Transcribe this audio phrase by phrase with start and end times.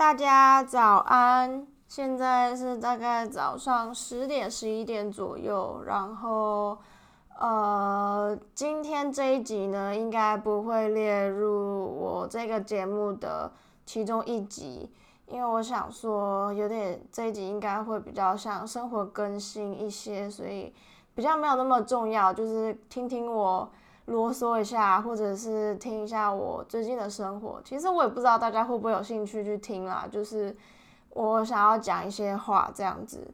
[0.00, 6.78] 大家早安，现在是大概早上十点十一点左右，然后
[7.38, 13.52] 呃，今天这一集呢，应该不会列入我这个节目的
[13.84, 14.90] 其中一集，
[15.26, 20.72] 因为我想说有点这一集应该会比较像生活更新一些，所以
[21.14, 23.70] 比较没有那么重要，就是听听我。
[24.10, 27.60] 啰嗦一下，或者是听一下我最近的生活。
[27.64, 30.04] 其实我也不知道大家会不会有兴趣去听啦。
[30.10, 30.54] 就是
[31.10, 33.30] 我想要讲一些话这样子。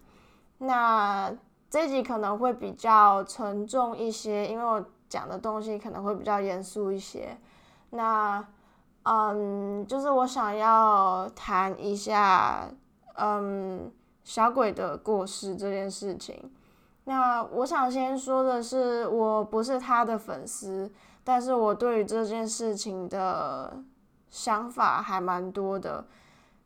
[0.58, 1.34] 那
[1.70, 7.36] 这集可能会比较沉重一些，因为我讲的东西可能会比较严肃一些。
[7.90, 8.44] 那
[9.04, 12.68] 嗯，就是我想要谈一下
[13.14, 13.90] 嗯
[14.24, 16.50] 小鬼的过世这件事情。
[17.08, 20.92] 那我想先说的是，我不是他的粉丝，
[21.22, 23.80] 但是我对于这件事情的
[24.28, 26.04] 想法还蛮多的。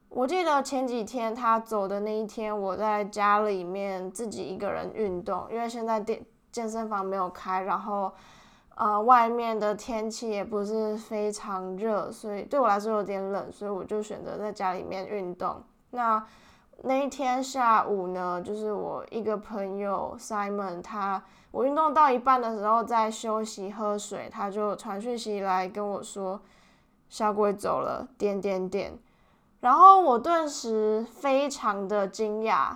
[0.08, 8.10] 我记得前几天他走的那一天，我在家里面自己一个人运动，因为现在健健身房没有开，然后
[8.76, 15.62] 呃外面的天气也不是非常热，所以对我来说有点冷，所以我就选择在家里面运动。
[15.90, 16.24] 那
[16.82, 26.40] 那一天下午呢，就是我一个朋友 Simon，他我运动到一半的时候在休息喝水，他就传讯息来跟我说
[27.10, 28.98] 小鬼走了，点点点，
[29.60, 32.74] 然后我顿时非常的惊讶，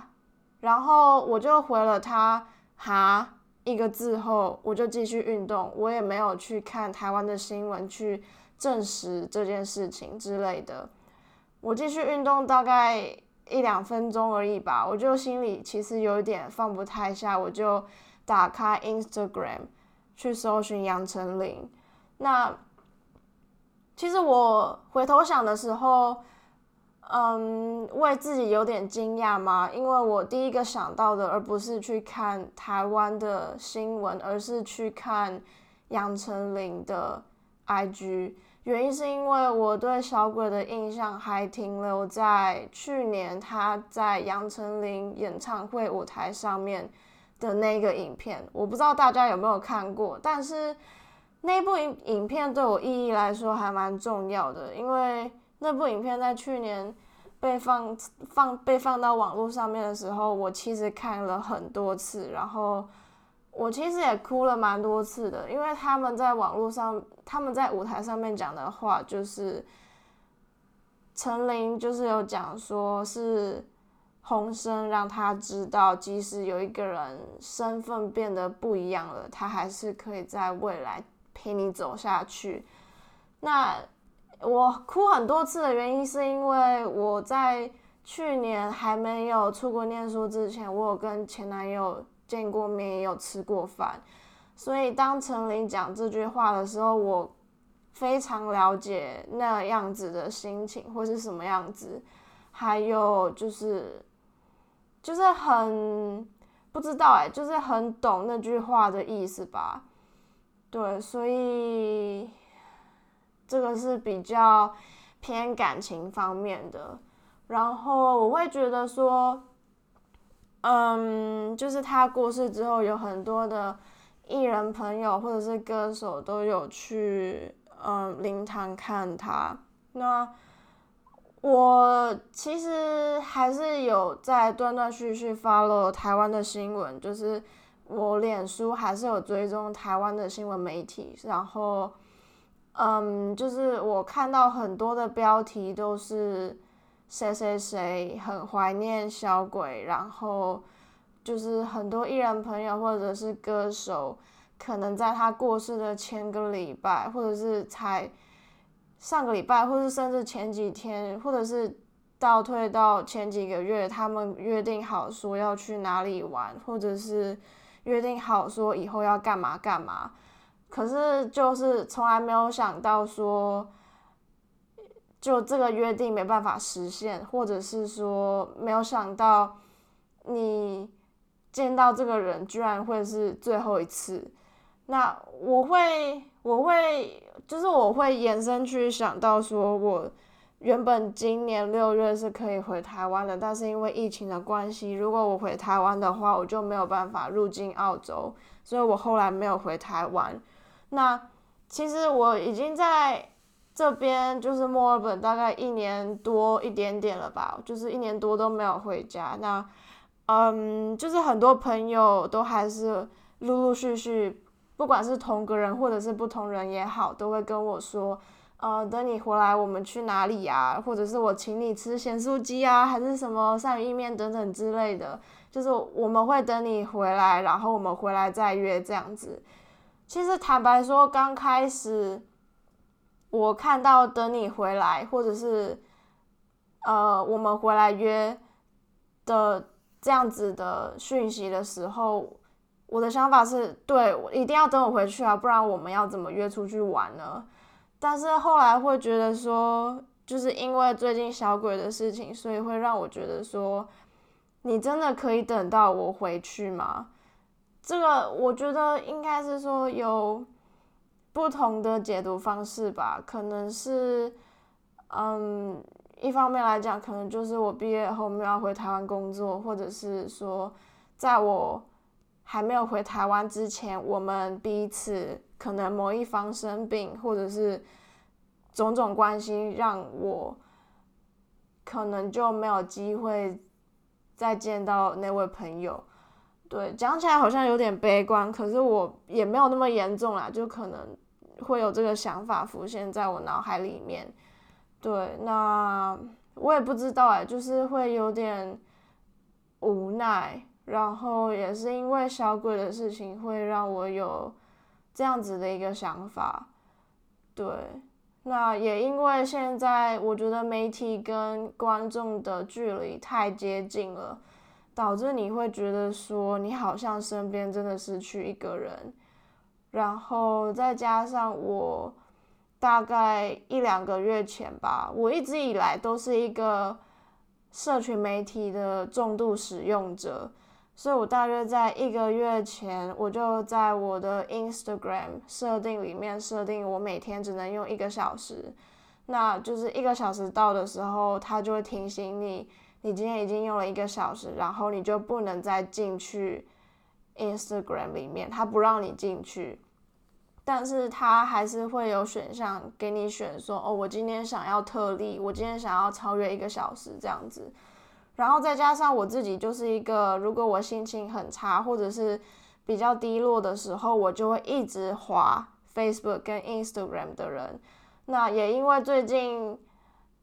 [0.59, 8.23] 然后我就回了他哈一个字后，我就继续运动，我也没有去看台湾的新闻去
[8.59, 10.87] 证实这件事情之类的，
[11.61, 13.17] 我继续运动大概。
[13.49, 17.83] 一两分钟而已吧，我就心里其实有点放不太下，我就
[18.25, 19.61] 打开 Instagram
[20.15, 21.69] 去搜寻杨丞琳。
[22.17, 22.55] 那
[23.95, 26.17] 其实我回头想的时候，
[27.09, 35.39] 嗯，为自己有点惊讶嘛，因为我第一个想到的，而不是去看台湾的新闻，而是去看
[35.89, 37.23] 杨丞琳的
[37.67, 38.33] IG。
[38.65, 46.89] 原因是因为我对小鬼的印象还停留在去年他在杨丞琳演唱会舞台上面
[47.39, 50.75] 的那个影片，我不知道大家有没有看过，但是
[51.41, 56.91] 那部影影片对我意义来说还蛮重要的，因为那部影片在去年
[57.39, 57.95] 被放
[58.29, 62.83] 放被放到网络上面的时候，我其实看了很多次，然后。
[63.57, 69.65] 我其实也哭了蛮多次的，因为他们在网络上，他们在舞台上面讲的话，就是
[71.15, 73.65] 陈琳就是有讲说，是
[74.21, 81.01] 洪生让他知道，即使有一个人身份变得不一样了，他还是可以在未来
[81.33, 82.65] 陪你走下去。
[83.39, 83.77] 那
[84.41, 87.71] 我哭很多次的原因，是因为我在
[88.03, 92.05] 去年还没有出国念书之前，我有跟前男友。
[92.27, 94.01] 见过面也有吃过饭，
[94.55, 97.31] 所以当陈琳讲这句话的时候，我
[97.91, 102.01] 非常了解那样子的心情或是什么样子，
[102.51, 104.03] 还有就是
[105.03, 106.27] 就是很
[106.71, 109.83] 不知道哎，就是很懂那句话的意思吧。
[110.71, 112.29] 对，所以
[113.47, 114.73] 这个是比较
[115.19, 116.97] 偏感情方面的，
[117.47, 119.43] 然后我会觉得说。
[120.67, 123.77] 嗯，就是他过世之后，有很多的
[124.27, 127.53] 艺人朋友或者是歌手都有去
[127.83, 129.55] 嗯灵堂看他。
[129.91, 130.27] 那
[131.41, 137.43] 我其实还是有在断断续续 follow 台湾的新闻，就是
[137.85, 141.91] 我脸书还是有追踪台湾的新闻媒体，然后
[142.73, 146.59] 嗯，就是我看到很多的标题都是。
[147.07, 150.61] 谁谁谁很怀念小鬼，然后
[151.23, 154.17] 就是很多艺人朋友或者是歌手，
[154.57, 158.09] 可能在他过世的前个礼拜，或者是才
[158.97, 161.77] 上个礼拜，或者是甚至前几天，或者是
[162.19, 167.37] 倒退到前几个月，他们约定好说要去哪里玩，或者是
[167.83, 170.11] 约定好说以后要干嘛干嘛，
[170.69, 173.65] 可是就是从来没有想到说。
[175.25, 179.57] 就这个约定没办法实现，或者是说没有想到
[180.25, 180.87] 你
[181.51, 184.31] 见到这个人居然会是最后一次，
[184.85, 190.07] 那我会我会就是我会延伸去想到说，我
[190.59, 198.31] 原本今年六月是可以回台湾的，但是因为疫情的关系，如果我回台湾的话，我就没有办法入境澳洲，
[198.63, 200.39] 所以我后来没有回台湾。
[200.89, 201.19] 那
[201.67, 203.27] 其实我已经在。
[203.75, 209.37] 这边就是墨尔本，大概一年多一点点了吧，就是一年多都没有回家。
[209.41, 209.65] 那，
[210.27, 213.05] 嗯，就是很多朋友都还是
[213.39, 214.41] 陆陆续续，
[214.77, 218.17] 不管是同个人或者是不同人也好，都会跟我说，
[218.61, 220.81] 呃，等你回来，我们去哪里呀？
[220.85, 225.19] 或者是我请你吃咸酥鸡啊，还是什么鳝鱼意面等等之类的。
[225.51, 229.43] 就是我们会等你回来，然后我们回来再约这样子。
[230.07, 232.21] 其实坦白说，刚开始。
[233.35, 235.77] 我看到等你回来，或者是，
[236.85, 238.37] 呃，我们回来约
[239.25, 239.67] 的
[239.99, 242.39] 这样子的讯息的时候，
[242.87, 247.45] 我的想法是对，我一定要等我回去啊，不然我们要怎么约出去玩呢？
[247.99, 253.85] 但是后来会觉得说，就是因为最近小鬼的事情，所以会让我觉得说，
[254.61, 257.07] 你真的可以等到我回去吗？
[257.81, 260.45] 这个我觉得应该是说有。
[261.35, 264.33] 不同的解读方式吧，可能是，
[265.09, 265.83] 嗯，
[266.21, 270.71] 一方面来讲，可能就是我毕业后没有回台湾工作，或者是说，
[271.17, 271.83] 在我
[272.43, 277.83] 还没有回台湾之前，我们彼此可能某一方生病，或者是
[278.71, 280.55] 种种关系让我
[281.83, 283.61] 可能就没有机会
[284.37, 286.01] 再见到那位朋友。
[286.69, 291.05] 对，讲起来好像有点悲观，可是我也没有那么严重啦，就可能。
[291.61, 294.27] 会有这个想法浮现在我脑海里面，
[294.99, 296.17] 对，那
[296.55, 298.77] 我也不知道哎，就是会有点
[299.79, 304.53] 无奈，然后也是因为小鬼的事情会让我有
[305.13, 306.67] 这样子的一个想法，
[307.53, 307.65] 对，
[308.43, 314.37] 那也因为现在我觉得媒体跟观众的距离太接近了，
[314.93, 319.13] 导致你会觉得说你好像身边真的失去一个人。
[319.95, 322.13] 然后再加上我
[322.79, 326.97] 大概一两个月前吧，我一直以来都是一个
[327.71, 330.51] 社群媒体的重度使用者，
[330.93, 338.73] 所以我大约在一个月前，我就在我的 Instagram 设定里面设定我每天只能用一个小时，
[339.27, 342.67] 那就是一个小时到的时候，它就会提醒你，
[342.99, 346.67] 你今天已经用了一个小时，然后你就不能再进去
[347.37, 349.79] Instagram 里面，它不让你进去。
[350.67, 357.71] 但是它还是会有选项给你选，说哦，我今天想要特例，我今天想要超越一个小时这样子，
[358.35, 362.41] 然后再加上我自己就是一个，如果我心情很差或者是
[362.83, 367.79] 比较低落的时候，我就会一直滑 Facebook 跟 Instagram 的人。
[368.25, 369.77] 那也因为最近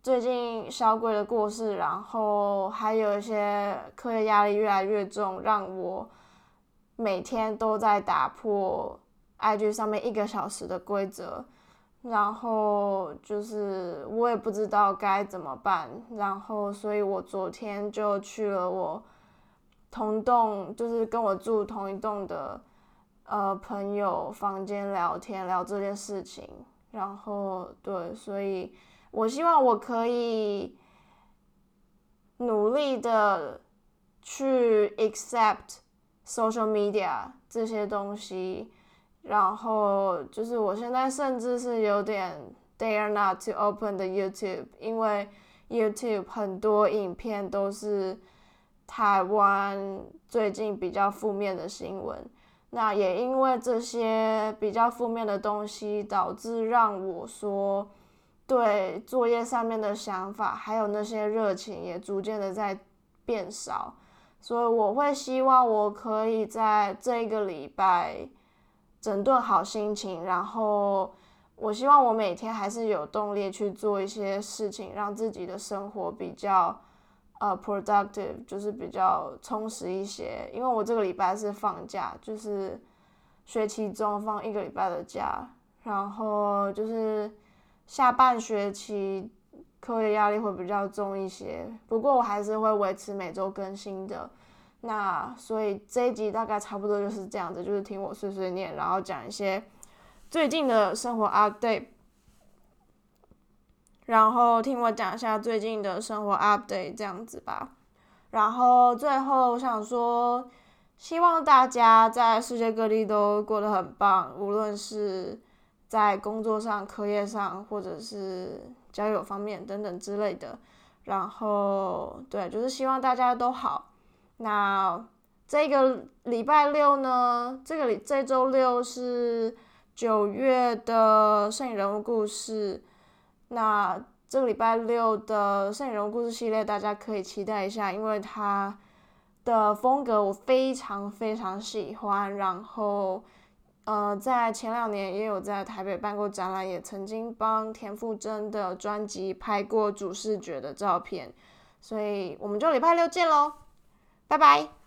[0.05, 6.09] 最近小鬼的过世，然后还有一些课业压力越来越重，让我
[6.95, 8.97] 每天都在打破。
[9.43, 11.45] IG 上面一个小时的规则，
[12.03, 19.03] 然后就是我也不知道该怎么办，然后所以我昨天就去了我
[19.91, 22.61] 同栋，就是跟我住同一栋的
[23.25, 26.49] 呃朋友房间聊天聊这件事情，
[26.93, 28.73] 然后对，所以
[29.11, 30.79] 我希望我可以
[32.37, 33.61] 努力的
[34.23, 35.79] 去 accept
[36.25, 38.73] social media 这些东西。
[39.23, 42.37] 然后就是我现在甚至是有点
[42.77, 45.29] dare not to open the YouTube，因为
[45.69, 48.19] YouTube 很多影片都是
[48.87, 52.19] 台湾最近比较负面的新闻。
[52.71, 57.89] 那也因为这些比较负面的东西，导致让我说
[58.47, 62.79] 对作业上面的想法，还有那些热情也逐渐的在
[63.25, 63.95] 变少。
[64.41, 68.29] 所以我会希望我可以在这个礼拜。
[69.03, 71.13] 整顿好心情，然后
[71.57, 76.81] 我希望我每天还是有动力去做一些事情，让自己的生活比较
[77.41, 80.49] 呃 productive，就是比较充实一些。
[80.55, 82.81] 因为我这个礼拜是放假，就是
[83.45, 85.45] 学期中放一个礼拜的假，
[85.83, 87.29] 然后就是
[87.89, 89.29] 下半学期
[89.81, 91.67] 课业压力会比较重一些。
[91.89, 94.31] 不过我还是会维持每周更新的。
[94.85, 99.63] 那所以这一集大概差不多就是这样子，就是听我碎碎念，然后讲一些
[100.29, 101.87] 最近的生活 update，
[104.07, 107.77] 然后听我讲一下最近的生活 update 这样子吧。
[108.33, 110.51] 然后最后我想说，
[110.97, 115.41] 希望大家在世界各地都过得很棒，无论是
[115.87, 120.59] 在工作上、课业上，或者是交友方面等等之类的。
[121.05, 123.92] 然后对，就是希望大家都好。
[124.43, 125.05] 那
[125.47, 127.61] 这个礼拜六呢？
[127.65, 129.57] 这个这周六是
[129.95, 132.83] 九月的摄影人物故事
[133.49, 138.77] 那这个礼拜六的摄影人物故事系列，大家可以期待一下，因为它
[139.45, 142.35] 的风格我非常非常喜欢。
[142.37, 143.23] 然后，
[143.85, 151.33] 呃，在前两年也有在台北办过展览，也曾经帮田馥甄的专辑拍过主视觉的照片。
[151.81, 153.53] 所以我们就礼拜六见喽，
[154.33, 154.82] 拜拜。